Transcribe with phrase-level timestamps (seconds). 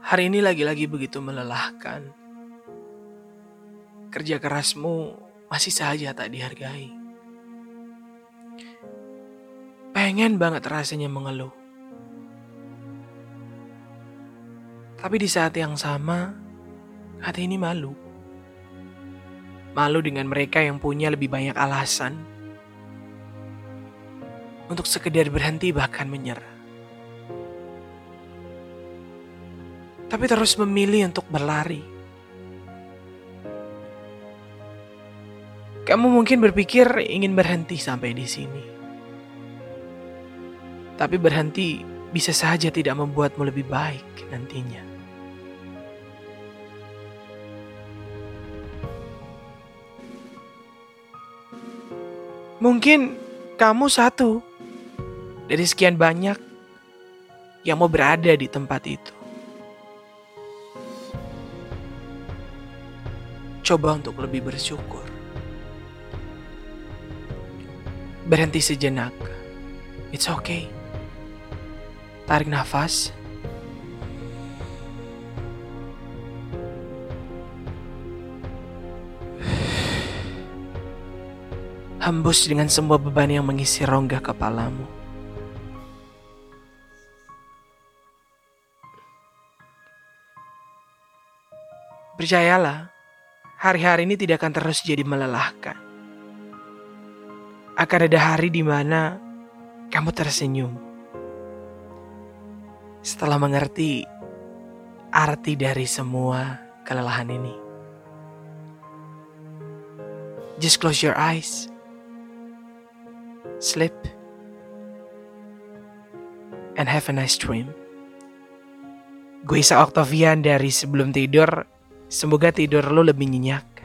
[0.00, 2.10] Hari ini lagi-lagi begitu melelahkan.
[4.10, 5.14] Kerja kerasmu
[5.46, 6.90] masih saja tak dihargai.
[9.90, 11.54] Pengen banget rasanya mengeluh.
[15.00, 16.34] Tapi di saat yang sama,
[17.24, 17.96] hati ini malu.
[19.72, 22.20] Malu dengan mereka yang punya lebih banyak alasan
[24.68, 26.59] untuk sekedar berhenti bahkan menyerah.
[30.10, 31.86] Tapi terus memilih untuk berlari.
[35.86, 38.64] Kamu mungkin berpikir ingin berhenti sampai di sini.
[40.98, 44.82] Tapi berhenti bisa saja tidak membuatmu lebih baik nantinya.
[52.60, 53.16] Mungkin
[53.56, 54.44] kamu satu
[55.48, 56.36] dari sekian banyak
[57.64, 59.19] yang mau berada di tempat itu.
[63.70, 65.06] Coba untuk lebih bersyukur.
[68.26, 69.14] Berhenti sejenak.
[70.10, 70.66] It's okay.
[72.26, 73.14] Tarik nafas.
[82.02, 84.82] Hembus dengan semua beban yang mengisi rongga kepalamu.
[92.18, 92.99] Percayalah,
[93.60, 95.76] hari-hari ini tidak akan terus jadi melelahkan.
[97.76, 99.20] Akan ada hari di mana
[99.92, 100.72] kamu tersenyum.
[103.04, 104.04] Setelah mengerti
[105.12, 106.56] arti dari semua
[106.88, 107.54] kelelahan ini.
[110.56, 111.68] Just close your eyes.
[113.60, 113.92] Sleep.
[116.80, 117.76] And have a nice dream.
[119.44, 121.79] Gue Isa Octavian dari sebelum tidur
[122.10, 123.79] Semoga tidur lo lebih nyenyak.